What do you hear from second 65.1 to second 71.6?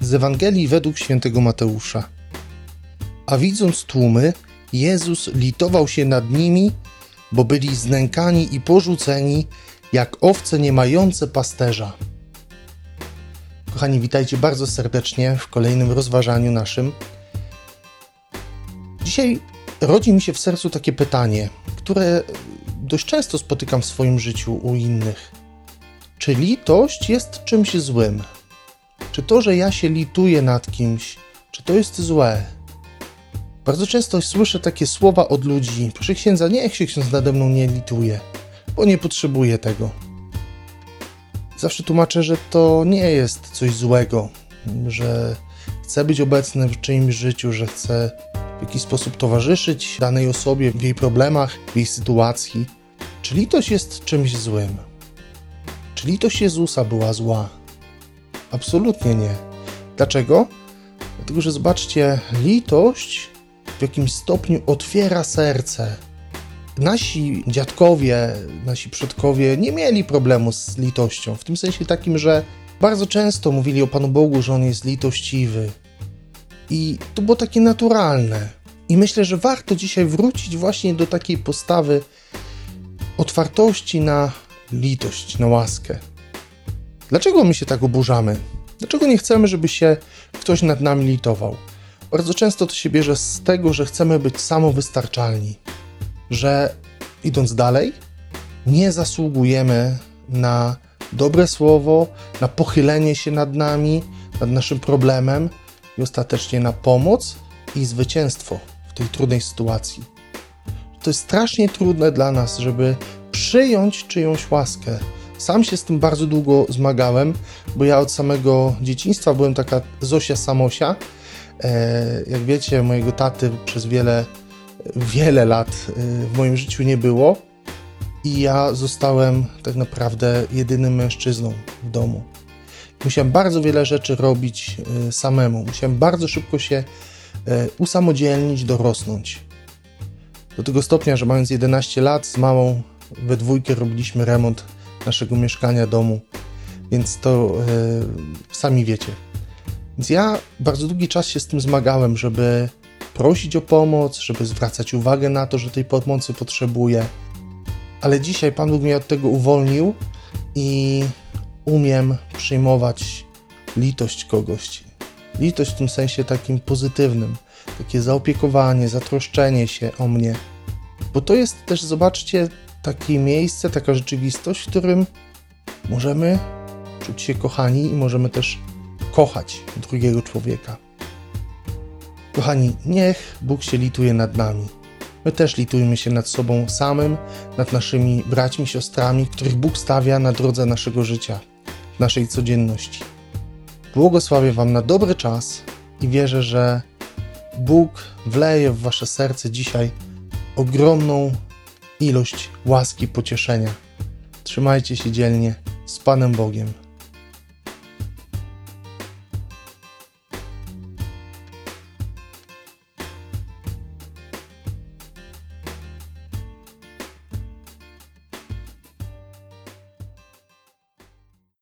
serce. Nasi dziadkowie, nasi przodkowie nie mieli problemu z litością, w tym